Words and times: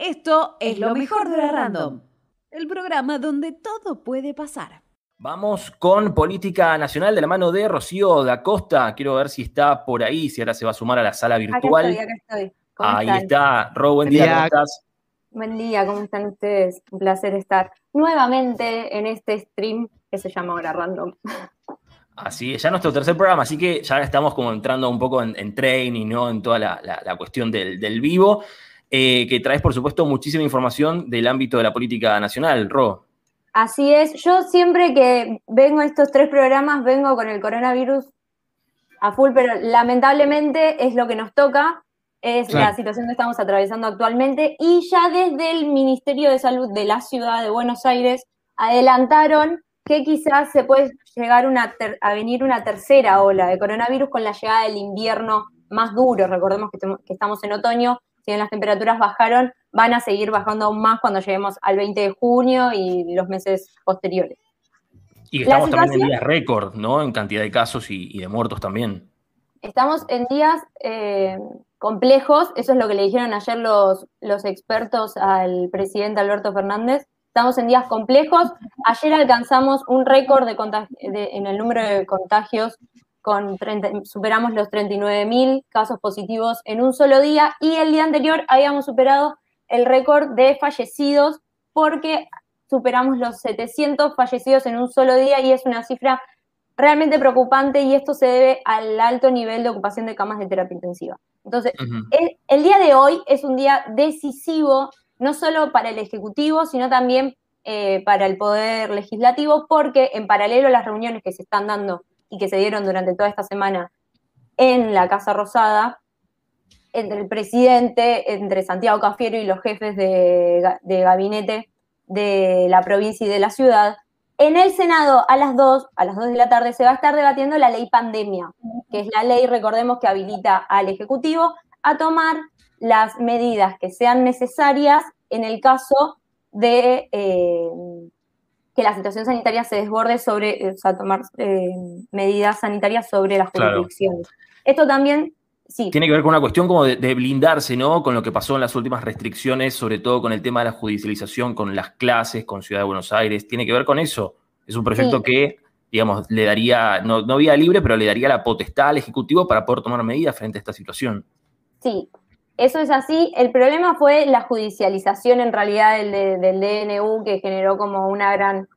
Esto 0.00 0.56
es 0.60 0.78
lo 0.78 0.94
mejor 0.94 1.28
de 1.28 1.36
la 1.36 1.52
Random, 1.52 2.00
el 2.50 2.66
programa 2.66 3.18
donde 3.18 3.52
todo 3.52 4.02
puede 4.02 4.32
pasar. 4.32 4.80
Vamos 5.18 5.70
con 5.72 6.14
política 6.14 6.78
nacional 6.78 7.14
de 7.14 7.20
la 7.20 7.26
mano 7.26 7.52
de 7.52 7.68
Rocío 7.68 8.24
da 8.24 8.42
Costa. 8.42 8.94
Quiero 8.94 9.16
ver 9.16 9.28
si 9.28 9.42
está 9.42 9.84
por 9.84 10.02
ahí, 10.02 10.30
si 10.30 10.40
ahora 10.40 10.54
se 10.54 10.64
va 10.64 10.70
a 10.70 10.74
sumar 10.74 10.98
a 10.98 11.02
la 11.02 11.12
sala 11.12 11.36
virtual. 11.36 11.84
Acá 11.84 11.90
estoy, 11.90 12.04
acá 12.04 12.14
estoy. 12.14 12.52
Ahí 12.78 13.08
está. 13.10 13.72
Ro, 13.74 13.92
buen 13.92 14.08
día, 14.08 14.26
¿cómo 14.26 14.44
estás? 14.44 14.84
Buen 15.32 15.58
día, 15.58 15.84
¿cómo 15.84 16.00
están 16.00 16.26
ustedes? 16.28 16.82
Un 16.90 16.98
placer 16.98 17.34
estar 17.34 17.70
nuevamente 17.92 18.96
en 18.96 19.06
este 19.06 19.38
stream 19.38 19.86
que 20.10 20.16
se 20.16 20.30
llama 20.30 20.54
Hora 20.54 20.72
Random. 20.72 21.12
Así 22.16 22.54
es, 22.54 22.62
ya 22.62 22.70
nuestro 22.70 22.92
tercer 22.92 23.16
programa, 23.16 23.42
así 23.42 23.56
que 23.56 23.82
ya 23.82 24.00
estamos 24.00 24.34
como 24.34 24.52
entrando 24.52 24.88
un 24.90 24.98
poco 24.98 25.22
en, 25.22 25.54
training, 25.54 26.06
¿no? 26.06 26.28
En 26.28 26.42
toda 26.42 26.58
la, 26.58 27.16
cuestión 27.16 27.50
del, 27.50 28.00
vivo, 28.00 28.44
eh, 28.90 29.26
que 29.28 29.40
traes, 29.40 29.62
por 29.62 29.72
supuesto, 29.72 30.04
muchísima 30.04 30.42
información 30.42 31.08
del 31.08 31.28
ámbito 31.28 31.56
de 31.56 31.62
la 31.62 31.72
política 31.72 32.18
nacional, 32.18 32.68
Ro. 32.68 33.04
Así 33.52 33.92
es, 33.92 34.14
yo 34.22 34.42
siempre 34.42 34.94
que 34.94 35.42
vengo 35.48 35.80
a 35.80 35.84
estos 35.84 36.12
tres 36.12 36.28
programas 36.28 36.84
vengo 36.84 37.16
con 37.16 37.28
el 37.28 37.40
coronavirus 37.40 38.06
a 39.00 39.12
full, 39.12 39.30
pero 39.34 39.54
lamentablemente 39.60 40.86
es 40.86 40.94
lo 40.94 41.08
que 41.08 41.16
nos 41.16 41.34
toca, 41.34 41.82
es 42.22 42.52
la 42.52 42.74
situación 42.76 43.06
que 43.06 43.12
estamos 43.12 43.40
atravesando 43.40 43.86
actualmente 43.86 44.54
y 44.58 44.86
ya 44.90 45.08
desde 45.08 45.52
el 45.52 45.66
Ministerio 45.66 46.30
de 46.30 46.38
Salud 46.38 46.70
de 46.72 46.84
la 46.84 47.00
ciudad 47.00 47.42
de 47.42 47.50
Buenos 47.50 47.86
Aires 47.86 48.24
adelantaron 48.56 49.62
que 49.84 50.04
quizás 50.04 50.52
se 50.52 50.64
puede 50.64 50.90
llegar 51.16 51.46
a 52.00 52.14
venir 52.14 52.44
una 52.44 52.62
tercera 52.62 53.22
ola 53.22 53.46
de 53.46 53.58
coronavirus 53.58 54.10
con 54.10 54.22
la 54.22 54.32
llegada 54.32 54.64
del 54.64 54.76
invierno 54.76 55.46
más 55.70 55.94
duro. 55.94 56.26
Recordemos 56.26 56.70
que, 56.70 56.78
que 57.06 57.12
estamos 57.14 57.42
en 57.42 57.52
otoño, 57.52 57.98
si 58.24 58.30
bien 58.30 58.38
las 58.38 58.50
temperaturas 58.50 58.98
bajaron, 58.98 59.52
van 59.72 59.94
a 59.94 60.00
seguir 60.00 60.30
bajando 60.30 60.66
aún 60.66 60.80
más 60.80 61.00
cuando 61.00 61.20
lleguemos 61.20 61.56
al 61.62 61.76
20 61.76 62.00
de 62.00 62.10
junio 62.10 62.70
y 62.72 63.14
los 63.14 63.28
meses 63.28 63.74
posteriores. 63.84 64.38
Y 65.30 65.42
estamos 65.42 65.70
también 65.70 66.02
en 66.02 66.08
días 66.08 66.22
récord, 66.22 66.74
¿no? 66.74 67.02
En 67.02 67.12
cantidad 67.12 67.42
de 67.42 67.50
casos 67.50 67.90
y, 67.90 68.18
de 68.18 68.28
muertos 68.28 68.60
también. 68.60 69.08
Estamos 69.62 70.04
en 70.08 70.26
días 70.26 70.60
eh, 70.82 71.38
complejos, 71.78 72.50
eso 72.56 72.72
es 72.72 72.78
lo 72.78 72.88
que 72.88 72.94
le 72.94 73.02
dijeron 73.02 73.32
ayer 73.32 73.56
los, 73.58 74.06
los 74.20 74.44
expertos 74.44 75.16
al 75.16 75.68
presidente 75.70 76.20
Alberto 76.20 76.52
Fernández. 76.52 77.06
Estamos 77.28 77.58
en 77.58 77.68
días 77.68 77.86
complejos. 77.86 78.52
Ayer 78.84 79.12
alcanzamos 79.12 79.82
un 79.86 80.04
récord 80.04 80.46
de, 80.46 80.56
en 81.00 81.46
el 81.46 81.58
número 81.58 81.86
de 81.86 82.04
contagios 82.04 82.76
con 83.22 83.58
superamos 84.04 84.52
los 84.52 84.68
39.000 84.68 85.64
casos 85.68 85.98
positivos 86.00 86.60
en 86.64 86.82
un 86.82 86.92
solo 86.92 87.20
día 87.20 87.54
y 87.60 87.74
el 87.76 87.92
día 87.92 88.04
anterior 88.04 88.44
habíamos 88.48 88.86
superado 88.86 89.36
el 89.68 89.84
récord 89.84 90.30
de 90.34 90.56
fallecidos 90.60 91.40
porque 91.72 92.28
superamos 92.68 93.18
los 93.18 93.40
700 93.40 94.14
fallecidos 94.14 94.66
en 94.66 94.78
un 94.78 94.88
solo 94.88 95.16
día 95.16 95.40
y 95.40 95.52
es 95.52 95.66
una 95.66 95.82
cifra 95.82 96.20
realmente 96.76 97.18
preocupante 97.18 97.82
y 97.82 97.94
esto 97.94 98.14
se 98.14 98.26
debe 98.26 98.60
al 98.64 98.98
alto 99.00 99.30
nivel 99.30 99.62
de 99.62 99.68
ocupación 99.68 100.06
de 100.06 100.14
camas 100.14 100.38
de 100.38 100.46
terapia 100.46 100.74
intensiva. 100.74 101.18
Entonces, 101.44 101.72
el, 102.48 102.62
día 102.62 102.78
de 102.78 102.94
hoy 102.94 103.20
es 103.26 103.44
un 103.44 103.56
día 103.56 103.84
decisivo, 103.94 104.90
no 105.18 105.34
solo 105.34 105.72
para 105.72 105.90
el 105.90 105.98
Ejecutivo, 105.98 106.66
sino 106.66 106.88
también 106.88 107.36
eh, 107.64 108.02
para 108.04 108.26
el 108.26 108.38
Poder 108.38 108.90
Legislativo, 108.90 109.66
porque 109.68 110.10
en 110.14 110.26
paralelo 110.26 110.68
a 110.68 110.70
las 110.70 110.84
reuniones 110.84 111.22
que 111.22 111.32
se 111.32 111.42
están 111.42 111.66
dando 111.66 112.02
y 112.30 112.38
que 112.38 112.48
se 112.48 112.56
dieron 112.56 112.84
durante 112.84 113.14
toda 113.14 113.28
esta 113.28 113.42
semana 113.42 113.92
en 114.56 114.94
la 114.94 115.08
Casa 115.08 115.32
Rosada, 115.32 116.00
entre 116.92 117.20
el 117.20 117.28
presidente, 117.28 118.32
entre 118.32 118.62
Santiago 118.62 119.00
Cafiero 119.00 119.36
y 119.36 119.44
los 119.44 119.60
jefes 119.60 119.96
de, 119.96 120.78
gabinete 120.82 121.68
de 122.06 122.66
la 122.68 122.82
provincia 122.82 123.26
y 123.26 123.30
de 123.30 123.38
la 123.38 123.50
ciudad. 123.50 123.96
En 124.38 124.56
el 124.56 124.72
Senado, 124.72 125.24
a 125.28 125.36
las 125.36 125.56
2, 125.56 125.88
a 125.94 126.04
las 126.04 126.16
2 126.16 126.26
de 126.26 126.36
la 126.36 126.48
tarde, 126.48 126.72
se 126.72 126.84
va 126.84 126.90
a 126.90 126.94
estar 126.94 127.14
debatiendo 127.14 127.58
la 127.58 127.70
ley 127.70 127.88
pandemia, 127.90 128.50
que 128.90 129.00
es 129.00 129.08
la 129.14 129.22
ley, 129.22 129.46
recordemos, 129.46 129.98
que 129.98 130.08
habilita 130.08 130.56
al 130.56 130.88
Ejecutivo 130.88 131.54
a 131.82 131.98
tomar 131.98 132.36
las 132.78 133.18
medidas 133.18 133.78
que 133.78 133.90
sean 133.90 134.24
necesarias 134.24 135.04
en 135.28 135.44
el 135.44 135.60
caso 135.60 136.18
de 136.52 137.08
eh, 137.12 137.70
que 138.74 138.82
la 138.82 138.94
situación 138.94 139.24
sanitaria 139.24 139.64
se 139.64 139.76
desborde 139.76 140.18
sobre, 140.18 140.70
o 140.70 140.76
sea, 140.76 140.96
tomar 140.96 141.22
eh, 141.38 141.70
medidas 142.12 142.60
sanitarias 142.60 143.08
sobre 143.08 143.38
las 143.38 143.50
jurisdicciones. 143.50 144.28
Esto 144.64 144.86
también 144.86 145.34
tiene 145.90 146.06
que 146.06 146.12
ver 146.12 146.22
con 146.22 146.30
una 146.30 146.40
cuestión 146.40 146.66
como 146.66 146.84
de, 146.84 147.14
blindarse, 147.14 147.76
¿no? 147.76 148.02
Con 148.02 148.14
lo 148.14 148.22
que 148.22 148.32
pasó 148.32 148.56
en 148.56 148.60
las 148.60 148.74
últimas 148.74 149.04
restricciones, 149.04 149.74
sobre 149.74 149.98
todo 149.98 150.20
con 150.20 150.32
el 150.32 150.42
tema 150.42 150.60
de 150.60 150.66
la 150.66 150.72
judicialización, 150.72 151.54
con 151.54 151.74
las 151.76 151.90
clases, 151.90 152.44
con 152.44 152.62
Ciudad 152.62 152.80
de 152.80 152.86
Buenos 152.86 153.12
Aires. 153.12 153.46
Tiene 153.46 153.64
que 153.64 153.72
ver 153.72 153.84
con 153.84 153.98
eso. 153.98 154.34
Es 154.66 154.74
un 154.74 154.84
proyecto 154.84 155.22
que, 155.22 155.58
digamos, 155.90 156.26
le 156.28 156.44
daría, 156.44 157.00
no, 157.02 157.22
no 157.22 157.36
vía 157.36 157.56
libre, 157.56 157.80
pero 157.82 157.96
le 157.96 158.06
daría 158.06 158.28
la 158.28 158.42
potestad 158.42 158.88
al 158.88 158.98
Ejecutivo 158.98 159.46
para 159.46 159.64
poder 159.64 159.82
tomar 159.82 160.02
medidas 160.02 160.36
frente 160.36 160.58
a 160.58 160.60
esta 160.60 160.72
situación. 160.72 161.24
Sí, 161.80 162.08
eso 162.60 162.78
es 162.78 162.90
así. 162.90 163.32
El 163.36 163.52
problema 163.52 163.94
fue 163.94 164.26
la 164.26 164.42
judicialización 164.42 165.40
en 165.40 165.50
realidad 165.50 165.96
del, 165.98 166.60
DNU 166.60 167.24
que 167.24 167.40
generó 167.40 167.78
como 167.78 168.08
una 168.08 168.32
gran... 168.32 168.68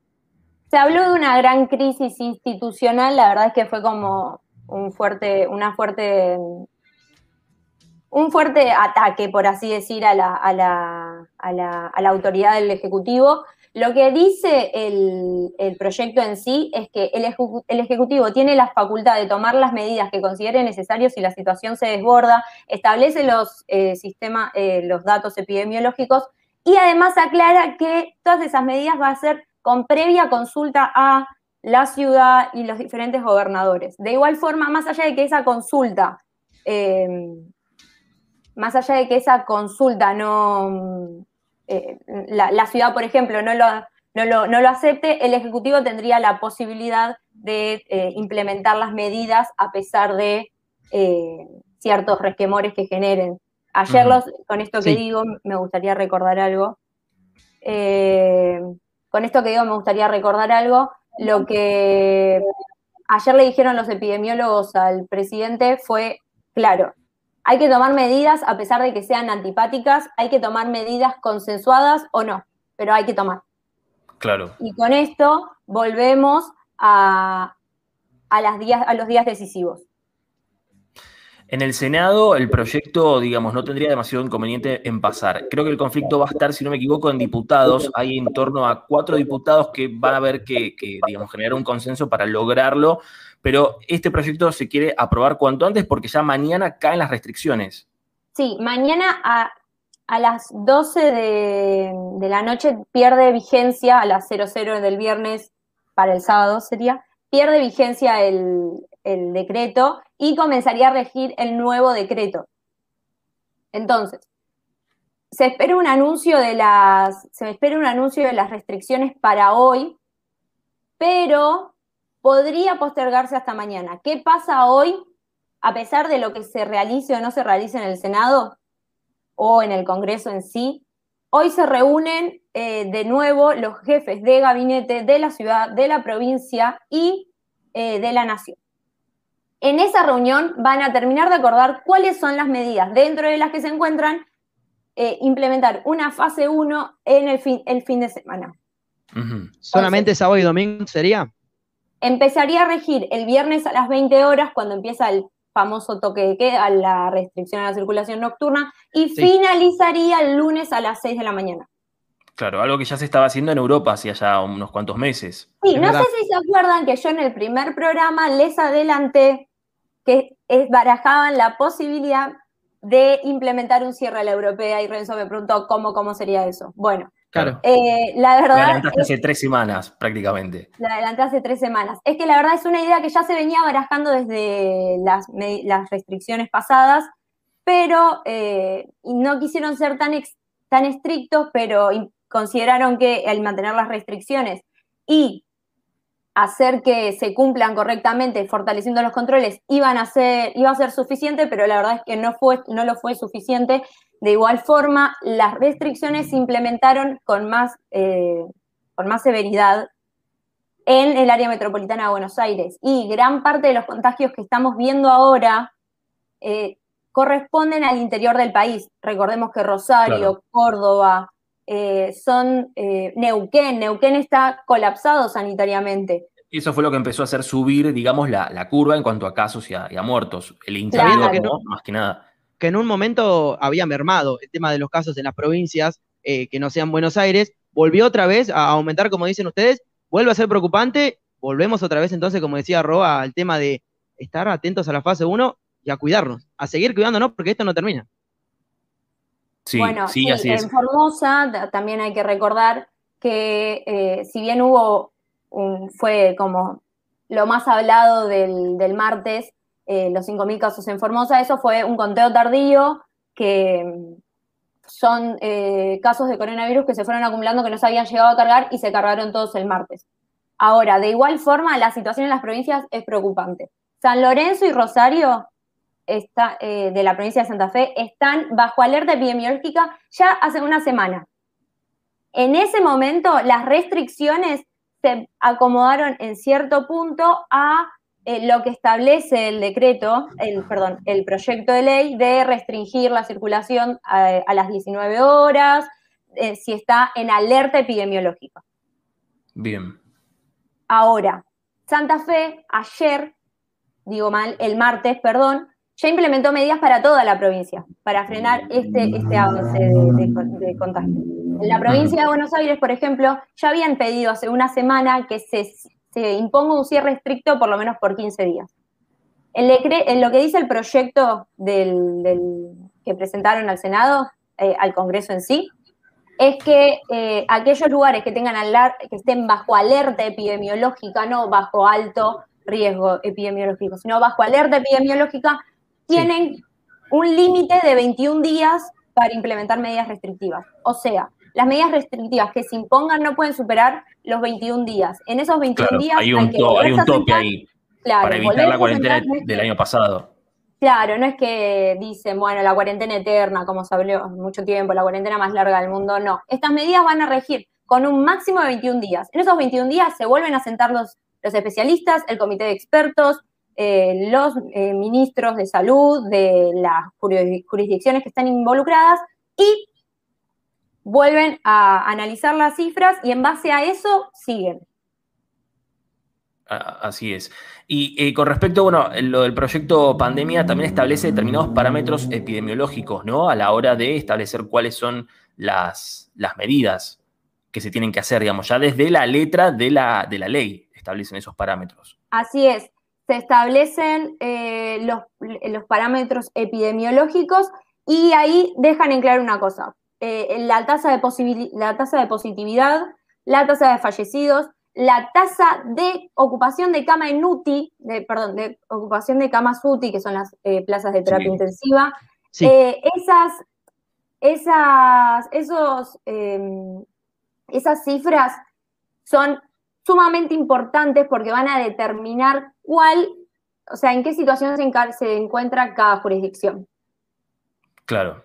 Se 0.71 0.77
habló 0.77 1.03
de 1.09 1.13
una 1.13 1.37
gran 1.37 1.67
crisis 1.67 2.19
institucional, 2.19 3.17
la 3.17 3.27
verdad 3.27 3.47
es 3.47 3.53
que 3.53 3.65
fue 3.65 3.81
como 3.81 4.39
un 4.67 4.93
fuerte, 4.93 5.47
una 5.47 5.75
fuerte 5.75 6.37
un 8.09 8.31
fuerte 8.31 8.71
ataque, 8.71 9.27
por 9.27 9.47
así 9.47 9.69
decir, 9.69 10.05
a 10.05 10.13
la, 10.13 10.33
a 10.33 10.53
la, 10.53 11.27
a 11.37 11.51
la, 11.51 11.87
a 11.87 12.01
la 12.01 12.09
autoridad 12.09 12.53
del 12.55 12.71
Ejecutivo. 12.71 13.43
Lo 13.73 13.93
que 13.93 14.11
dice 14.11 14.71
el, 14.73 15.75
proyecto 15.79 16.21
en 16.21 16.37
sí 16.37 16.71
es 16.73 16.89
que 16.89 17.11
el, 17.13 17.79
Ejecutivo 17.79 18.31
tiene 18.31 18.55
la 18.55 18.67
facultad 18.67 19.19
de 19.19 19.25
tomar 19.25 19.55
las 19.55 19.73
medidas 19.73 20.11
que 20.11 20.21
considere 20.21 20.63
necesarias 20.63 21.13
si 21.13 21.21
la 21.21 21.31
situación 21.31 21.75
se 21.75 21.87
desborda, 21.87 22.43
establece 22.67 23.23
los, 23.23 23.63
eh, 23.67 23.95
eh, 24.53 24.81
los 24.83 25.03
datos 25.03 25.37
epidemiológicos 25.37 26.23
y 26.63 26.75
además 26.75 27.17
aclara 27.17 27.75
que 27.77 28.15
todas 28.23 28.45
esas 28.45 28.63
medidas 28.63 28.95
va 29.01 29.09
a 29.09 29.15
ser 29.15 29.43
con 29.61 29.85
previa 29.85 30.29
consulta 30.29 30.91
a 30.93 31.27
la 31.63 31.85
ciudad 31.87 32.49
y 32.53 32.63
los 32.65 32.77
diferentes 32.77 33.23
gobernadores. 33.23 33.95
De 33.97 34.11
igual 34.11 34.35
forma, 34.35 34.69
más 34.69 34.85
allá 34.85 35.05
de 35.05 35.15
que 35.15 35.23
esa 35.23 35.43
consulta 35.43 36.19
eh, 36.65 37.07
más 38.55 38.75
allá 38.75 38.95
de 38.95 39.07
que 39.07 39.17
esa 39.17 39.45
consulta 39.45 40.13
no, 40.13 41.25
eh, 41.73 42.25
la, 42.27 42.65
ciudad, 42.67 42.93
por 42.93 43.03
ejemplo, 43.03 43.41
no 43.41 43.53
lo, 43.53 43.65
no, 44.13 44.61
lo, 44.61 44.69
acepte, 44.69 45.25
el 45.25 45.33
Ejecutivo 45.33 45.83
tendría 45.83 46.19
la 46.19 46.39
posibilidad 46.39 47.17
de 47.31 47.83
eh, 47.89 48.11
implementar 48.15 48.77
las 48.77 48.93
medidas 48.93 49.49
a 49.57 49.71
pesar 49.71 50.15
de 50.15 50.51
eh, 50.91 51.47
ciertos 51.79 52.19
resquemores 52.19 52.73
que 52.73 52.85
generen. 52.85 53.39
Ayer, 53.73 54.05
los, 54.05 54.25
con 54.47 54.61
esto 54.61 54.81
que 54.81 54.95
digo, 54.95 55.23
me 55.43 55.55
gustaría 55.55 55.95
recordar 55.95 56.37
algo. 56.39 56.77
con 59.09 59.25
esto 59.25 59.43
que 59.43 59.49
digo, 59.49 59.65
me 59.65 59.73
gustaría 59.75 60.07
recordar 60.07 60.51
algo. 60.51 60.91
Lo 61.17 61.45
que 61.45 62.41
ayer 63.07 63.35
le 63.35 63.45
dijeron 63.45 63.75
los 63.75 63.89
epidemiólogos 63.89 64.75
al 64.75 65.07
presidente 65.07 65.77
fue, 65.77 66.19
claro, 66.53 66.93
hay 67.43 67.59
que 67.59 67.69
tomar 67.69 67.93
medidas 67.93 68.41
a 68.45 68.57
pesar 68.57 68.81
de 68.81 68.93
que 68.93 69.03
sean 69.03 69.29
antipáticas, 69.29 70.09
hay 70.17 70.29
que 70.29 70.39
tomar 70.39 70.69
medidas 70.69 71.15
consensuadas 71.21 72.05
o 72.11 72.23
no, 72.23 72.45
pero 72.75 72.93
hay 72.93 73.05
que 73.05 73.13
tomar. 73.13 73.43
Claro. 74.17 74.55
Y 74.59 74.73
con 74.73 74.93
esto 74.93 75.51
volvemos 75.65 76.45
a, 76.77 77.55
las 78.31 78.59
días, 78.59 78.83
a 78.87 78.93
los 78.93 79.07
días 79.07 79.25
decisivos. 79.25 79.81
En 81.53 81.61
el 81.61 81.75
Senado 81.75 82.35
el 82.35 82.49
proyecto, 82.49 83.19
digamos, 83.19 83.53
no 83.53 83.63
tendría 83.63 83.87
demasiado 83.87 84.25
inconveniente 84.25 84.87
en 84.87 84.99
pasar. 84.99 85.47
Creo 85.51 85.63
que 85.63 85.69
el 85.69 85.77
conflicto 85.77 86.17
va 86.17 86.25
a 86.25 86.31
estar, 86.31 86.51
si 86.51 86.63
no 86.63 86.71
me 86.71 86.77
equivoco, 86.77 87.11
en 87.11 87.19
diputados. 87.19 87.91
Hay 87.93 88.17
en 88.17 88.33
torno 88.33 88.67
a 88.67 88.87
cuatro 88.87 89.17
diputados 89.17 89.69
que 89.71 89.87
van 89.93 90.15
a 90.15 90.19
ver 90.19 90.43
que, 90.43 90.75
que 90.75 90.99
digamos, 91.05 91.31
generar 91.31 91.53
un 91.53 91.63
consenso 91.63 92.09
para 92.09 92.25
lograrlo 92.25 93.01
pero 93.43 93.79
este 93.89 94.09
proyecto 94.09 94.51
se 94.53 94.69
quiere 94.69 94.95
aprobar 94.97 95.37
cuanto 95.37 95.65
antes 95.65 95.85
porque 95.85 96.07
ya 96.07 96.23
mañana 96.23 96.77
caen 96.77 96.99
las 96.99 97.09
restricciones. 97.09 97.89
Sí, 98.31 98.57
mañana 98.61 99.21
a, 99.21 99.51
las 100.17 100.47
12 100.49 100.99
de, 101.11 102.29
la 102.29 102.41
noche 102.41 102.77
pierde 102.93 103.33
vigencia, 103.33 103.99
a 103.99 104.05
las 104.05 104.29
00 104.29 104.79
del 104.79 104.97
viernes 104.97 105.51
para 105.93 106.13
el 106.13 106.21
sábado 106.21 106.61
sería, 106.61 107.03
pierde 107.29 107.59
vigencia 107.59 108.23
el, 108.23 108.87
el 109.03 109.33
decreto 109.33 110.01
y 110.17 110.35
comenzaría 110.35 110.87
a 110.87 110.93
regir 110.93 111.33
el 111.37 111.57
nuevo 111.57 111.91
decreto. 111.91 112.47
Entonces, 113.71 114.21
se 115.31 115.47
espera 115.47 115.75
un 115.75 115.87
anuncio 115.87 116.37
de 116.39 116.53
las, 116.53 117.27
se 117.31 117.49
espera 117.49 117.77
un 117.77 117.85
anuncio 117.85 118.23
de 118.23 118.33
las 118.33 118.51
restricciones 118.51 119.13
para 119.19 119.53
hoy, 119.53 119.97
pero 120.97 121.73
podría 122.21 122.77
postergarse 122.77 123.35
hasta 123.35 123.53
mañana. 123.53 123.99
¿Qué 124.03 124.21
pasa 124.23 124.67
hoy, 124.67 124.95
a 125.61 125.73
pesar 125.73 126.07
de 126.07 126.19
lo 126.19 126.33
que 126.33 126.43
se 126.43 126.65
realice 126.65 127.15
o 127.15 127.19
no 127.19 127.31
se 127.31 127.43
realice 127.43 127.77
en 127.77 127.83
el 127.83 127.97
Senado 127.97 128.57
o 129.35 129.63
en 129.63 129.71
el 129.71 129.85
Congreso 129.85 130.29
en 130.29 130.43
sí? 130.43 130.85
Hoy 131.31 131.49
se 131.49 131.65
reúnen 131.65 132.41
eh, 132.53 132.91
de 132.91 133.05
nuevo 133.05 133.53
los 133.53 133.79
jefes 133.79 134.21
de 134.21 134.39
gabinete 134.39 135.01
de 135.01 135.17
la 135.17 135.31
ciudad, 135.31 135.71
de 135.71 135.87
la 135.87 136.03
provincia 136.03 136.79
y 136.91 137.27
eh, 137.73 137.99
de 137.99 138.13
la 138.13 138.23
nación. 138.23 138.57
En 139.63 139.79
esa 139.79 140.03
reunión 140.03 140.55
van 140.57 140.81
a 140.81 140.91
terminar 140.91 141.29
de 141.29 141.35
acordar 141.35 141.83
cuáles 141.85 142.19
son 142.19 142.35
las 142.35 142.49
medidas 142.49 142.93
dentro 142.93 143.29
de 143.29 143.37
las 143.37 143.49
que 143.49 143.61
se 143.61 143.69
encuentran 143.69 144.25
eh, 144.97 145.17
implementar 145.21 145.81
una 145.85 146.11
fase 146.11 146.49
1 146.49 146.97
en 147.05 147.29
el 147.29 147.39
fin, 147.39 147.63
el 147.65 147.81
fin 147.81 148.01
de 148.01 148.09
semana. 148.09 148.53
¿Solamente 149.61 150.15
sábado 150.15 150.37
y 150.37 150.41
domingo 150.41 150.85
sería? 150.85 151.31
Empezaría 152.01 152.63
a 152.63 152.67
regir 152.67 153.07
el 153.09 153.25
viernes 153.25 153.65
a 153.65 153.71
las 153.71 153.87
20 153.87 154.25
horas 154.25 154.51
cuando 154.53 154.75
empieza 154.75 155.09
el 155.09 155.27
famoso 155.53 156.01
toque 156.01 156.27
de 156.27 156.37
queda, 156.37 156.69
la 156.69 157.09
restricción 157.09 157.61
a 157.61 157.69
la 157.69 157.73
circulación 157.73 158.19
nocturna, 158.19 158.73
y 158.91 159.07
finalizaría 159.07 160.19
el 160.19 160.35
lunes 160.35 160.73
a 160.73 160.81
las 160.81 160.99
6 160.99 161.17
de 161.17 161.23
la 161.23 161.31
mañana. 161.31 161.69
Claro, 162.35 162.61
algo 162.61 162.77
que 162.77 162.83
ya 162.83 162.97
se 162.97 163.05
estaba 163.05 163.27
haciendo 163.27 163.53
en 163.53 163.59
Europa 163.59 163.93
hacía 163.93 164.11
ya 164.11 164.41
unos 164.41 164.71
cuantos 164.71 164.97
meses. 164.97 165.49
Sí, 165.63 165.75
no 165.75 165.89
sé 165.89 166.03
si 166.19 166.27
se 166.27 166.35
acuerdan 166.35 166.85
que 166.85 166.97
yo 166.97 167.09
en 167.09 167.19
el 167.19 167.33
primer 167.33 167.73
programa 167.75 168.27
les 168.27 168.59
adelanté 168.59 169.47
que 170.05 170.37
barajaban 170.69 171.37
la 171.37 171.57
posibilidad 171.57 172.33
de 172.83 173.21
implementar 173.23 173.83
un 173.83 173.93
cierre 173.93 174.19
a 174.19 174.23
la 174.23 174.31
europea 174.31 174.81
y 174.81 174.87
Renzo 174.87 175.15
me 175.15 175.25
preguntó 175.25 175.67
cómo, 175.67 175.93
cómo 175.93 176.13
sería 176.13 176.45
eso. 176.45 176.73
Bueno, 176.75 177.09
claro. 177.29 177.61
Eh, 177.63 178.13
la 178.17 178.41
verdad... 178.41 178.57
La 178.57 178.63
adelantaste 178.65 179.01
hace 179.01 179.17
tres 179.19 179.39
semanas 179.39 179.91
prácticamente. 179.91 180.69
La 180.79 180.95
adelanté 180.95 181.21
hace 181.21 181.41
tres 181.41 181.61
semanas. 181.61 181.99
Es 182.03 182.17
que 182.17 182.25
la 182.25 182.35
verdad 182.35 182.55
es 182.55 182.65
una 182.65 182.81
idea 182.81 183.01
que 183.01 183.07
ya 183.07 183.23
se 183.23 183.35
venía 183.35 183.61
barajando 183.63 184.11
desde 184.11 184.97
las, 185.01 185.27
las 185.63 185.89
restricciones 185.89 186.49
pasadas, 186.49 187.05
pero 187.63 188.21
eh, 188.25 188.89
no 189.03 189.39
quisieron 189.39 189.77
ser 189.77 189.97
tan, 189.97 190.11
tan 190.67 190.83
estrictos, 190.83 191.51
pero 191.53 191.89
consideraron 192.27 192.97
que 192.97 193.23
al 193.27 193.41
mantener 193.41 193.75
las 193.75 193.87
restricciones 193.87 194.61
y 195.07 195.42
hacer 196.35 196.81
que 196.81 197.13
se 197.13 197.33
cumplan 197.33 197.75
correctamente, 197.75 198.47
fortaleciendo 198.47 199.01
los 199.01 199.11
controles, 199.11 199.61
iban 199.67 199.97
a 199.97 200.05
ser, 200.05 200.51
iba 200.55 200.71
a 200.71 200.75
ser 200.75 200.91
suficiente, 200.91 201.47
pero 201.47 201.67
la 201.67 201.77
verdad 201.77 201.95
es 201.97 202.01
que 202.05 202.17
no, 202.17 202.33
fue, 202.33 202.61
no 202.67 202.85
lo 202.85 202.95
fue 202.95 203.15
suficiente. 203.15 203.83
De 204.19 204.31
igual 204.31 204.59
forma, 204.59 205.15
las 205.21 205.53
restricciones 205.55 206.29
se 206.29 206.37
implementaron 206.37 207.19
con 207.23 207.49
más, 207.49 207.75
eh, 207.91 208.45
con 208.95 209.07
más 209.07 209.21
severidad 209.21 209.89
en 210.85 211.17
el 211.17 211.29
área 211.29 211.49
metropolitana 211.49 212.03
de 212.03 212.09
Buenos 212.09 212.39
Aires. 212.39 212.77
Y 212.81 213.07
gran 213.07 213.43
parte 213.43 213.67
de 213.67 213.73
los 213.73 213.85
contagios 213.85 214.31
que 214.33 214.41
estamos 214.41 214.75
viendo 214.75 215.09
ahora 215.09 215.73
eh, 216.41 216.77
corresponden 217.11 217.83
al 217.83 217.97
interior 217.97 218.37
del 218.37 218.51
país. 218.51 218.89
Recordemos 219.01 219.51
que 219.51 219.63
Rosario, 219.63 220.43
Córdoba, 220.51 221.32
eh, 221.67 222.13
son 222.13 222.71
eh, 222.75 223.13
Neuquén. 223.15 223.79
Neuquén 223.79 224.15
está 224.15 224.63
colapsado 224.65 225.29
sanitariamente. 225.29 226.27
Eso 226.51 226.73
fue 226.73 226.83
lo 226.83 226.91
que 226.91 226.97
empezó 226.97 227.23
a 227.23 227.25
hacer 227.25 227.43
subir, 227.43 227.93
digamos, 227.93 228.29
la, 228.29 228.69
curva 228.69 228.95
en 228.95 229.01
cuanto 229.01 229.25
a 229.25 229.33
casos 229.33 229.69
y 229.71 229.73
a, 229.73 230.01
muertos. 230.03 230.55
El 230.67 230.77
incremento, 230.77 231.31
que 231.31 231.39
no, 231.39 231.59
más 231.63 231.81
que 231.81 231.91
nada. 231.91 232.29
Que 232.59 232.67
en 232.67 232.75
un 232.75 232.85
momento 232.85 233.57
había 233.59 233.87
mermado 233.87 234.37
el 234.39 234.51
tema 234.51 234.71
de 234.71 234.77
los 234.77 234.89
casos 234.89 235.17
en 235.17 235.23
las 235.23 235.33
provincias 235.33 235.99
eh, 236.21 236.47
que 236.49 236.59
no 236.59 236.69
sean 236.69 236.91
Buenos 236.91 237.17
Aires, 237.17 237.53
volvió 237.71 238.05
otra 238.05 238.27
vez 238.27 238.51
a 238.51 238.67
aumentar, 238.67 239.09
como 239.09 239.25
dicen 239.25 239.47
ustedes, 239.47 239.81
vuelve 240.09 240.31
a 240.31 240.35
ser 240.35 240.47
preocupante, 240.47 241.19
volvemos 241.41 241.81
otra 241.81 241.99
vez 241.99 242.13
entonces, 242.13 242.39
como 242.39 242.55
decía 242.55 242.83
Roa, 242.83 243.21
al 243.21 243.33
tema 243.33 243.57
de 243.57 243.83
estar 244.17 244.47
atentos 244.47 244.87
a 244.87 244.93
la 244.93 245.01
fase 245.01 245.25
1 245.25 245.57
y 245.81 245.89
a 245.89 245.97
cuidarnos, 245.97 246.47
a 246.55 246.67
seguir 246.67 246.93
cuidándonos 246.93 247.33
porque 247.33 247.51
esto 247.51 247.65
no 247.65 247.73
termina 247.73 248.07
bueno, 249.77 250.07
sí, 250.07 250.27
en 250.29 250.69
Formosa 250.69 251.69
también 251.71 252.01
hay 252.01 252.13
que 252.13 252.23
recordar 252.23 252.89
que 253.19 253.83
eh, 253.85 254.25
si 254.25 254.41
bien 254.41 254.61
hubo, 254.61 255.13
un, 255.49 255.89
fue 255.91 256.35
como 256.37 256.81
lo 257.29 257.45
más 257.45 257.67
hablado 257.67 258.27
del, 258.27 258.93
martes, 258.93 259.51
eh, 259.85 260.09
los 260.11 260.27
5.000 260.27 260.59
casos 260.59 260.87
en 260.87 260.99
Formosa, 260.99 261.39
eso 261.39 261.57
fue 261.57 261.83
un 261.83 261.95
conteo 261.95 262.31
tardío 262.33 263.01
que 263.33 263.83
mm, 263.85 264.21
son 264.85 265.37
eh, 265.41 265.99
casos 266.03 266.27
de 266.27 266.37
coronavirus 266.37 266.85
que 266.85 266.95
se 266.95 267.05
fueron 267.05 267.23
acumulando 267.23 267.63
que 267.63 267.69
no 267.69 267.77
se 267.77 267.87
habían 267.87 268.05
llegado 268.05 268.29
a 268.29 268.35
cargar 268.35 268.67
y 268.71 268.77
se 268.77 268.91
cargaron 268.91 269.31
todos 269.31 269.55
el 269.55 269.65
martes. 269.65 270.05
Ahora, 270.57 270.99
de 270.99 271.09
igual 271.09 271.39
forma, 271.39 271.77
la 271.77 271.91
situación 271.91 272.25
en 272.25 272.29
las 272.29 272.41
provincias 272.41 272.85
es 272.91 273.03
preocupante. 273.03 273.69
San 274.01 274.21
Lorenzo 274.21 274.65
y 274.65 274.71
Rosario 274.71 275.47
está, 276.05 276.57
eh, 276.59 276.91
de 276.91 277.03
la 277.03 277.15
provincia 277.15 277.43
de 277.43 277.47
Santa 277.47 277.69
Fe 277.69 277.93
están 278.01 278.47
bajo 278.55 278.81
alerta 278.81 279.13
epidemiológica 279.13 279.97
ya 280.11 280.31
hace 280.31 280.61
una 280.61 280.79
semana. 280.79 281.27
En 282.33 282.55
ese 282.55 282.81
momento, 282.81 283.41
las 283.43 283.65
restricciones 283.65 284.63
se 285.01 285.29
acomodaron 285.39 286.15
en 286.19 286.35
cierto 286.35 286.87
punto 286.87 287.45
a 287.49 287.89
eh, 288.25 288.47
lo 288.47 288.63
que 288.63 288.69
establece 288.69 289.49
el 289.49 289.59
decreto, 289.59 290.27
el, 290.39 290.65
perdón, 290.65 290.99
el 291.05 291.25
proyecto 291.25 291.73
de 291.73 291.81
ley 291.81 292.17
de 292.17 292.45
restringir 292.45 293.11
la 293.11 293.25
circulación 293.25 293.99
a, 294.03 294.53
las 294.53 294.69
19 294.69 295.21
horas, 295.21 295.85
eh, 296.35 296.55
si 296.55 296.71
está 296.71 297.11
en 297.15 297.29
alerta 297.29 297.79
epidemiológica. 297.79 298.63
Bien. 299.53 299.99
Ahora, 300.87 301.43
Santa 301.85 302.19
Fe 302.19 302.65
ayer, 302.69 303.35
digo 304.05 304.31
mal, 304.31 304.55
el 304.59 304.77
martes, 304.77 305.19
perdón, 305.19 305.67
ya 305.95 306.07
implementó 306.09 306.51
medidas 306.51 306.79
para 306.79 307.01
toda 307.01 307.23
la 307.23 307.37
provincia, 307.37 307.85
para 308.03 308.25
frenar 308.25 308.63
este, 308.69 309.15
este 309.15 309.37
avance 309.37 309.79
de, 309.79 310.75
contagio. 310.77 311.09
En 311.61 311.69
la 311.69 311.79
provincia 311.79 312.21
de 312.21 312.27
Buenos 312.27 312.53
Aires, 312.53 312.77
por 312.79 312.91
ejemplo, 312.91 313.37
ya 313.55 313.69
habían 313.69 313.97
pedido 313.97 314.31
hace 314.31 314.49
una 314.49 314.67
semana 314.69 315.27
que 315.27 315.39
se, 315.39 316.33
imponga 316.37 316.75
un 316.75 316.85
cierre 316.85 317.13
estricto 317.13 317.59
por 317.59 317.69
lo 317.69 317.77
menos 317.77 317.97
por 317.99 318.15
15 318.15 318.43
días. 318.45 318.69
En, 319.53 320.21
lo 320.21 320.31
que 320.31 320.39
dice 320.39 320.57
el 320.57 320.67
proyecto 320.67 321.47
del, 321.57 322.71
que 323.05 323.13
presentaron 323.13 323.69
al 323.69 323.77
Senado, 323.77 324.29
eh, 324.57 324.75
al 324.79 324.95
Congreso 324.95 325.31
en 325.31 325.41
sí, 325.41 325.69
es 326.39 326.63
que 326.63 326.99
eh, 327.09 327.45
aquellos 327.47 327.89
lugares 327.89 328.23
que, 328.23 328.31
tengan 328.31 328.55
que 329.09 329.15
estén 329.15 329.45
bajo 329.45 329.75
alerta 329.75 330.25
epidemiológica, 330.25 331.27
no 331.27 331.49
bajo 331.49 331.87
alto 331.87 332.43
riesgo 332.65 333.19
epidemiológico, 333.23 333.97
sino 333.97 334.19
bajo 334.19 334.41
alerta 334.41 334.77
epidemiológica, 334.77 335.59
tienen 336.07 336.63
un 337.11 337.35
límite 337.35 337.79
de 337.83 337.95
21 337.95 338.41
días 338.41 338.91
para 339.13 339.33
implementar 339.33 339.79
medidas 339.79 340.07
restrictivas. 340.07 340.65
O 340.83 340.93
sea, 340.93 341.29
las 341.53 341.67
medidas 341.67 341.91
restrictivas 341.91 342.51
que 342.51 342.63
se 342.63 342.75
impongan 342.75 343.21
no 343.21 343.35
pueden 343.35 343.53
superar 343.53 344.03
los 344.23 344.41
21 344.41 344.85
días. 344.85 345.19
En 345.27 345.39
esos 345.39 345.59
21 345.59 345.99
días 345.99 346.17
hay 346.19 346.33
un, 346.33 346.51
hay 346.81 346.91
un 346.91 347.05
tope 347.05 347.33
ahí 347.33 347.67
para 348.03 348.35
evitar 348.35 348.67
la 348.67 348.77
cuarentena 348.77 349.21
del 349.45 349.59
año 349.59 349.75
pasado. 349.75 350.33
Claro, 350.79 351.17
no 351.17 351.25
es 351.25 351.35
que 351.35 351.95
dicen, 351.99 352.37
bueno, 352.39 352.61
la 352.61 352.73
cuarentena 352.73 353.15
eterna, 353.15 353.65
como 353.65 353.85
se 353.85 353.95
habló 353.95 354.27
mucho 354.29 354.65
tiempo, 354.65 354.93
la 354.93 355.03
cuarentena 355.03 355.37
más 355.37 355.53
larga 355.53 355.79
del 355.79 355.89
mundo, 355.89 356.19
no. 356.19 356.41
Estas 356.47 356.71
medidas 356.71 357.05
van 357.05 357.21
a 357.21 357.29
regir 357.29 357.67
con 357.85 358.05
un 358.05 358.25
máximo 358.25 358.59
de 358.59 358.67
21 358.67 358.99
días. 358.99 359.29
En 359.31 359.39
esos 359.39 359.55
21 359.55 359.87
días 359.89 360.17
se 360.17 360.25
vuelven 360.25 360.53
a 360.55 360.59
sentar 360.59 360.91
los, 360.91 361.17
los 361.41 361.53
especialistas, 361.53 362.23
el 362.27 362.37
comité 362.37 362.65
de 362.65 362.71
expertos, 362.71 363.39
eh, 363.75 364.29
los 364.29 364.53
eh, 364.73 364.93
ministros 364.93 365.55
de 365.55 365.65
salud 365.65 366.29
de 366.29 366.71
las 366.75 367.05
jurisdicciones 367.17 368.23
que 368.23 368.29
están 368.29 368.47
involucradas 368.47 369.19
y 369.57 369.87
vuelven 371.03 371.59
a 371.63 372.09
analizar 372.09 372.55
las 372.55 372.75
cifras 372.75 373.17
y 373.23 373.31
en 373.31 373.41
base 373.41 373.71
a 373.71 373.83
eso 373.83 374.29
siguen. 374.33 374.79
Así 376.65 377.33
es. 377.33 377.51
Y 377.87 378.15
eh, 378.17 378.33
con 378.33 378.47
respecto, 378.47 378.83
bueno, 378.83 379.09
lo 379.21 379.41
del 379.41 379.53
proyecto 379.53 380.17
pandemia 380.17 380.65
también 380.65 380.89
establece 380.89 381.27
determinados 381.27 381.69
parámetros 381.69 382.27
epidemiológicos, 382.31 383.25
¿no? 383.25 383.49
A 383.49 383.55
la 383.55 383.71
hora 383.71 383.95
de 383.95 384.15
establecer 384.15 384.63
cuáles 384.67 384.95
son 384.95 385.27
las, 385.57 386.31
las 386.35 386.57
medidas 386.57 387.19
que 387.71 387.81
se 387.81 387.91
tienen 387.91 388.11
que 388.11 388.19
hacer, 388.19 388.39
digamos, 388.41 388.67
ya 388.67 388.79
desde 388.79 389.09
la 389.09 389.25
letra 389.25 389.71
de 389.71 389.91
la, 389.91 390.25
de 390.29 390.39
la 390.39 390.47
ley 390.47 390.89
establecen 390.93 391.37
esos 391.37 391.55
parámetros. 391.55 392.17
Así 392.31 392.65
es 392.65 392.93
se 393.27 393.37
establecen 393.37 394.35
eh, 394.39 394.99
los, 395.01 395.83
parámetros 395.85 396.51
epidemiológicos 396.55 397.69
y 398.05 398.33
ahí 398.33 398.73
dejan 398.77 399.11
en 399.11 399.21
claro 399.21 399.41
una 399.41 399.59
cosa, 399.59 399.95
eh, 400.19 400.57
la, 400.59 400.85
tasa 400.85 401.11
de 401.11 401.69
la 401.73 401.97
tasa 401.97 402.19
de 402.19 402.27
positividad, 402.27 403.01
la 403.45 403.65
tasa 403.65 403.93
de 403.93 403.99
fallecidos, 403.99 404.69
la 404.93 405.31
tasa 405.33 405.83
de 405.85 406.29
ocupación 406.35 406.91
de 406.91 407.05
cama 407.05 407.29
en 407.29 407.43
UTI, 407.43 407.93
de, 407.97 408.21
perdón, 408.21 408.55
de 408.55 408.79
ocupación 408.89 409.39
de 409.39 409.49
camas 409.49 409.79
UTI, 409.83 410.11
que 410.11 410.19
son 410.19 410.33
las 410.33 410.55
eh, 410.63 410.83
plazas 410.85 411.13
de 411.13 411.23
terapia 411.23 411.47
intensiva, 411.47 412.13
esas, 412.51 413.53
esas, 414.39 415.47
esos, 415.51 416.19
em, 416.25 417.03
esas 417.69 418.03
cifras 418.03 418.53
son 419.23 419.59
sumamente 420.05 420.53
importantes 420.53 421.25
porque 421.27 421.51
van 421.51 421.67
a 421.67 421.79
determinar 421.79 422.72
cuál, 422.83 423.27
o 423.91 423.95
sea, 423.95 424.13
en 424.13 424.23
qué 424.23 424.33
situación 424.33 424.77
se, 424.77 425.35
encuentra 425.35 425.95
cada 425.95 426.17
jurisdicción. 426.17 426.87
Claro. 428.05 428.43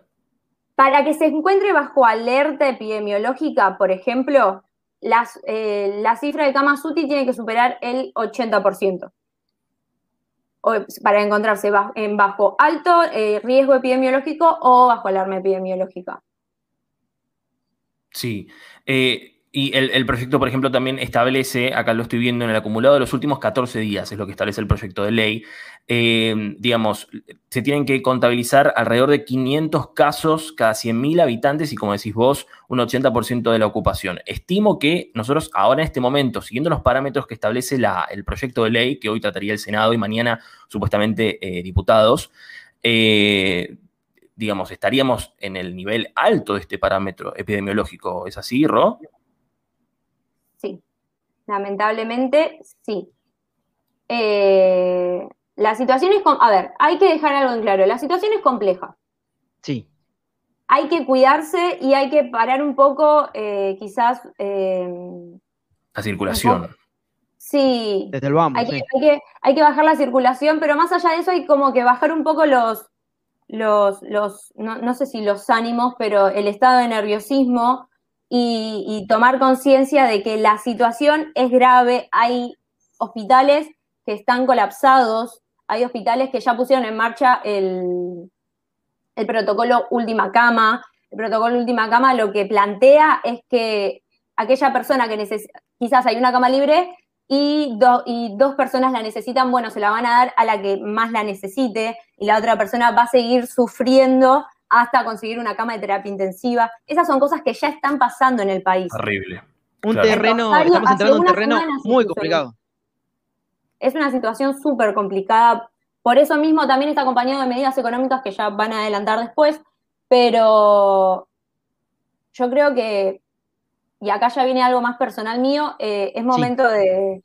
para 0.76 1.04
que 1.04 1.14
se 1.14 1.26
encuentre 1.26 1.72
bajo 1.72 2.06
alerta 2.06 2.68
epidemiológica, 2.68 3.76
por 3.76 3.90
ejemplo, 3.90 4.62
las, 5.00 5.40
eh, 5.46 5.98
la 6.00 6.16
cifra 6.16 6.46
de 6.46 6.52
camas 6.52 6.84
UTI 6.84 7.08
tiene 7.08 7.26
que 7.26 7.32
superar 7.32 7.78
el 7.82 8.12
80%. 8.14 9.12
para 11.02 11.22
encontrarse 11.22 11.72
en 11.94 12.16
bajo 12.16 12.54
alto 12.58 13.02
eh, 13.12 13.40
riesgo 13.42 13.74
epidemiológico 13.74 14.58
o 14.60 14.86
bajo 14.88 15.08
alarma 15.08 15.38
epidemiológica. 15.38 16.22
Sí. 18.10 18.48
Eh, 18.84 19.37
y 19.60 19.74
el, 19.74 20.06
proyecto, 20.06 20.38
por 20.38 20.46
ejemplo, 20.46 20.70
también 20.70 21.00
establece, 21.00 21.74
acá 21.74 21.92
lo 21.92 22.04
estoy 22.04 22.20
viendo 22.20 22.44
en 22.44 22.52
el 22.52 22.56
acumulado 22.56 22.94
de 22.94 23.00
los 23.00 23.12
últimos 23.12 23.40
14 23.40 23.80
días, 23.80 24.12
es 24.12 24.16
lo 24.16 24.24
que 24.24 24.30
establece 24.30 24.60
el 24.60 24.68
proyecto 24.68 25.02
de 25.02 25.10
ley, 25.10 25.42
eh, 25.88 26.54
digamos, 26.60 27.08
se 27.50 27.60
tienen 27.62 27.84
que 27.84 28.00
contabilizar 28.00 28.72
alrededor 28.76 29.10
de 29.10 29.24
500 29.24 29.94
casos 29.94 30.52
cada 30.52 30.74
100.000 30.74 31.20
habitantes 31.22 31.72
y, 31.72 31.74
como 31.74 31.90
decís 31.90 32.14
vos, 32.14 32.46
un 32.68 32.78
80% 32.78 33.50
de 33.50 33.58
la 33.58 33.66
ocupación. 33.66 34.20
Estimo 34.26 34.78
que 34.78 35.10
nosotros 35.14 35.50
ahora 35.52 35.82
en 35.82 35.88
este 35.88 36.00
momento, 36.00 36.40
siguiendo 36.40 36.70
los 36.70 36.82
parámetros 36.82 37.26
que 37.26 37.34
establece 37.34 37.80
el 38.10 38.24
proyecto 38.24 38.62
de 38.62 38.70
ley, 38.70 39.00
que 39.00 39.08
hoy 39.08 39.18
trataría 39.18 39.54
el 39.54 39.58
Senado 39.58 39.92
y 39.92 39.98
mañana 39.98 40.38
supuestamente 40.68 41.36
eh, 41.44 41.64
diputados, 41.64 42.30
eh, 42.84 43.76
digamos, 44.36 44.70
estaríamos 44.70 45.34
en 45.40 45.56
el 45.56 45.74
nivel 45.74 46.12
alto 46.14 46.54
de 46.54 46.60
este 46.60 46.78
parámetro 46.78 47.34
epidemiológico. 47.34 48.28
¿Es 48.28 48.38
así, 48.38 48.64
Ro? 48.64 49.00
Lamentablemente 51.48 52.60
sí. 52.82 53.10
Eh, 54.06 55.26
la 55.56 55.74
situación 55.74 56.12
es, 56.12 56.22
a 56.24 56.50
ver, 56.50 56.72
hay 56.78 56.98
que 56.98 57.08
dejar 57.08 57.34
algo 57.34 57.54
en 57.54 57.62
claro, 57.62 57.86
la 57.86 57.98
situación 57.98 58.32
es 58.34 58.42
compleja. 58.42 58.96
Sí. 59.62 59.88
Hay 60.68 60.88
que 60.88 61.06
cuidarse 61.06 61.78
y 61.80 61.94
hay 61.94 62.10
que 62.10 62.24
parar 62.24 62.62
un 62.62 62.76
poco, 62.76 63.30
eh, 63.32 63.76
quizás... 63.78 64.28
Eh, 64.38 64.86
la 65.94 66.02
circulación. 66.02 66.68
Sí. 67.38 68.08
Desde 68.10 68.26
el 68.26 68.34
vamos. 68.34 68.58
Hay, 68.58 68.68
que, 68.68 69.20
hay, 69.40 69.54
que, 69.54 69.62
bajar 69.62 69.86
la 69.86 69.96
circulación, 69.96 70.60
pero 70.60 70.76
más 70.76 70.92
allá 70.92 71.10
de 71.10 71.20
eso 71.20 71.30
hay 71.30 71.46
como 71.46 71.72
que 71.72 71.82
bajar 71.82 72.12
un 72.12 72.24
poco 72.24 72.44
los, 72.44 72.90
los, 73.46 74.02
los 74.02 74.52
no 74.54 74.92
sé 74.92 75.06
si 75.06 75.22
los 75.22 75.48
ánimos, 75.48 75.94
pero 75.98 76.28
el 76.28 76.46
estado 76.46 76.80
de 76.80 76.88
nerviosismo 76.88 77.88
y, 78.28 79.06
tomar 79.08 79.38
conciencia 79.38 80.04
de 80.04 80.22
que 80.22 80.36
la 80.36 80.58
situación 80.58 81.32
es 81.34 81.50
grave. 81.50 82.08
Hay 82.12 82.54
hospitales 82.98 83.68
que 84.04 84.12
están 84.12 84.46
colapsados, 84.46 85.42
hay 85.66 85.84
hospitales 85.84 86.30
que 86.30 86.40
ya 86.40 86.56
pusieron 86.56 86.84
en 86.84 86.96
marcha 86.96 87.40
el, 87.44 88.30
el 89.16 89.26
protocolo 89.26 89.86
última 89.90 90.30
cama. 90.32 90.84
El 91.10 91.18
protocolo 91.18 91.58
última 91.58 91.88
cama 91.88 92.14
lo 92.14 92.32
que 92.32 92.44
plantea 92.44 93.20
es 93.24 93.40
que 93.48 94.02
aquella 94.36 94.72
persona 94.72 95.08
que 95.08 95.16
necesita, 95.16 95.60
quizás 95.78 96.06
hay 96.06 96.16
una 96.16 96.32
cama 96.32 96.48
libre 96.48 96.94
y, 97.26 97.78
y 98.06 98.36
dos 98.36 98.54
personas 98.54 98.92
la 98.92 99.02
necesitan, 99.02 99.50
bueno, 99.50 99.70
se 99.70 99.80
la 99.80 99.90
van 99.90 100.06
a 100.06 100.10
dar 100.10 100.34
a 100.36 100.44
la 100.44 100.60
que 100.60 100.78
más 100.78 101.10
la 101.12 101.22
necesite 101.22 101.98
y 102.16 102.26
la 102.26 102.38
otra 102.38 102.56
persona 102.56 102.90
va 102.90 103.02
a 103.02 103.08
seguir 103.08 103.46
sufriendo 103.46 104.46
hasta 104.68 105.04
conseguir 105.04 105.38
una 105.38 105.56
cama 105.56 105.74
de 105.74 105.80
terapia 105.80 106.10
intensiva. 106.10 106.70
Esas 106.86 107.06
son 107.06 107.20
cosas 107.20 107.42
que 107.42 107.52
ya 107.52 107.68
están 107.68 107.98
pasando 107.98 108.42
en 108.42 108.50
el 108.50 108.62
país. 108.62 108.92
Horrible. 108.92 109.42
Un 109.84 109.96
terreno, 109.96 110.56
estamos 110.56 110.90
entrando 110.90 111.14
en 111.14 111.20
un 111.20 111.26
terreno 111.26 111.60
muy 111.84 112.06
complicado. 112.06 112.54
Es 113.78 113.94
una 113.94 114.10
situación 114.10 114.60
súper 114.60 114.92
complicada. 114.92 115.70
Por 116.02 116.18
eso 116.18 116.36
mismo 116.36 116.66
también 116.66 116.88
está 116.88 117.02
acompañado 117.02 117.42
de 117.42 117.48
medidas 117.48 117.78
económicas 117.78 118.22
que 118.22 118.32
ya 118.32 118.48
van 118.50 118.72
a 118.72 118.80
adelantar 118.80 119.20
después, 119.20 119.60
pero 120.08 121.28
yo 122.32 122.50
creo 122.50 122.74
que, 122.74 123.20
y 124.00 124.10
acá 124.10 124.28
ya 124.28 124.44
viene 124.44 124.62
algo 124.62 124.80
más 124.80 124.96
personal 124.96 125.38
mío, 125.40 125.76
eh, 125.78 126.12
es 126.14 126.24
momento 126.24 126.66
de, 126.68 127.22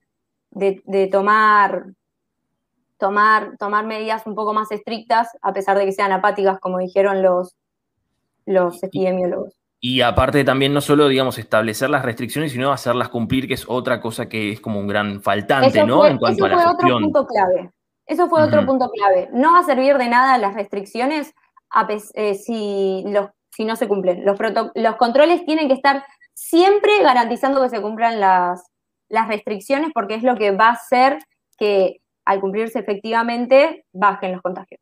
de 0.51 1.07
tomar 1.07 1.85
tomar, 2.97 3.57
tomar 3.57 3.85
medidas 3.85 4.25
un 4.25 4.35
poco 4.35 4.53
más 4.53 4.71
estrictas, 4.71 5.29
a 5.41 5.53
pesar 5.53 5.77
de 5.77 5.85
que 5.85 5.91
sean 5.91 6.11
apáticas, 6.11 6.59
como 6.59 6.79
dijeron 6.79 7.21
los, 7.21 7.55
los 8.45 8.81
epidemiólogos. 8.83 9.53
Y 9.79 9.99
aparte 9.99 10.45
también 10.45 10.73
no 10.73 10.79
solo, 10.79 11.09
digamos, 11.09 11.37
establecer 11.37 11.89
las 11.89 12.05
restricciones, 12.05 12.53
sino 12.53 12.71
hacerlas 12.71 13.09
cumplir, 13.09 13.49
que 13.49 13.55
es 13.55 13.65
otra 13.67 13.99
cosa 13.99 14.29
que 14.29 14.53
es 14.53 14.61
como 14.61 14.79
un 14.79 14.87
gran 14.87 15.21
faltante, 15.21 15.85
¿no? 15.85 16.05
en 16.05 16.17
cuanto 16.17 16.45
eso 16.47 16.55
fue 16.55 16.65
otro 16.65 16.99
punto 16.99 17.27
clave. 17.27 17.71
Eso 18.05 18.29
fue 18.29 18.43
otro 18.43 18.65
punto 18.65 18.89
clave. 18.89 19.29
No 19.33 19.53
va 19.53 19.59
a 19.59 19.63
servir 19.63 19.97
de 19.97 20.07
nada 20.07 20.37
las 20.37 20.53
restricciones 20.53 21.33
eh, 22.13 22.35
si, 22.35 23.03
los, 23.07 23.29
si 23.49 23.65
no 23.65 23.75
se 23.75 23.87
cumplen. 23.87 24.23
Los, 24.23 24.37
los 24.75 24.95
controles 24.95 25.45
tienen 25.45 25.67
que 25.67 25.73
estar 25.73 26.05
siempre 26.33 27.01
garantizando 27.01 27.61
que 27.61 27.69
se 27.69 27.81
cumplan 27.81 28.19
las, 28.19 28.63
las 29.09 29.27
restricciones, 29.27 29.91
porque 29.93 30.15
es 30.15 30.23
lo 30.23 30.35
que 30.35 30.51
va 30.51 30.69
a 30.69 30.73
hacer 30.73 31.19
que 31.57 32.02
al 32.25 32.39
cumplirse 32.39 32.79
efectivamente, 32.79 33.85
bajen 33.91 34.31
los 34.31 34.41
contagios. 34.41 34.81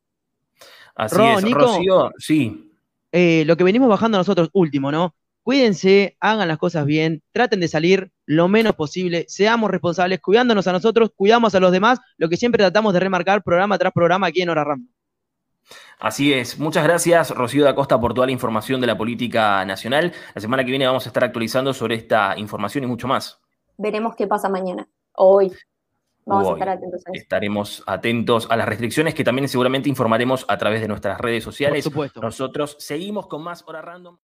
Así 0.95 1.21
es, 1.21 1.51
Rocío, 1.51 2.11
sí. 2.17 2.71
Eh, 3.11 3.43
lo 3.45 3.57
que 3.57 3.63
venimos 3.63 3.89
bajando 3.89 4.17
nosotros 4.17 4.49
último, 4.53 4.91
¿no? 4.91 5.15
Cuídense, 5.43 6.15
hagan 6.19 6.47
las 6.47 6.59
cosas 6.59 6.85
bien, 6.85 7.23
traten 7.31 7.59
de 7.59 7.67
salir 7.67 8.11
lo 8.27 8.47
menos 8.47 8.75
posible, 8.75 9.25
seamos 9.27 9.71
responsables, 9.71 10.21
cuidándonos 10.21 10.67
a 10.67 10.71
nosotros, 10.71 11.11
cuidamos 11.15 11.55
a 11.55 11.59
los 11.59 11.71
demás, 11.71 11.99
lo 12.17 12.29
que 12.29 12.37
siempre 12.37 12.59
tratamos 12.59 12.93
de 12.93 12.99
remarcar 12.99 13.41
programa 13.43 13.77
tras 13.79 13.91
programa 13.91 14.27
aquí 14.27 14.41
en 14.41 14.49
Hora 14.49 14.63
Ram. 14.63 14.87
Así 15.99 16.33
es. 16.33 16.59
Muchas 16.59 16.83
gracias, 16.83 17.31
Rocío 17.31 17.63
da 17.63 17.75
Costa, 17.75 17.99
por 17.99 18.13
toda 18.13 18.27
la 18.27 18.33
información 18.33 18.81
de 18.81 18.87
la 18.87 18.97
política 18.97 19.63
nacional. 19.65 20.13
La 20.33 20.41
semana 20.41 20.63
que 20.63 20.71
viene 20.71 20.85
vamos 20.85 21.05
a 21.05 21.09
estar 21.09 21.23
actualizando 21.23 21.73
sobre 21.73 21.95
esta 21.95 22.37
información 22.37 22.83
y 22.83 22.87
mucho 22.87 23.07
más. 23.07 23.39
Veremos 23.77 24.15
qué 24.15 24.27
pasa 24.27 24.49
mañana, 24.49 24.87
hoy. 25.13 25.51
Vamos 26.25 26.49
a 26.49 26.53
estar 26.53 26.69
atentos 26.69 27.01
a 27.05 27.11
eso. 27.11 27.21
Estaremos 27.21 27.83
atentos 27.87 28.47
a 28.49 28.57
las 28.57 28.67
restricciones 28.67 29.13
que 29.13 29.23
también 29.23 29.47
seguramente 29.47 29.89
informaremos 29.89 30.45
a 30.47 30.57
través 30.57 30.81
de 30.81 30.87
nuestras 30.87 31.19
redes 31.19 31.43
sociales. 31.43 31.83
Por 31.83 31.91
supuesto. 31.91 32.21
Nosotros 32.21 32.75
seguimos 32.79 33.27
con 33.27 33.43
más 33.43 33.63
Hora 33.67 33.81
Random. 33.81 34.17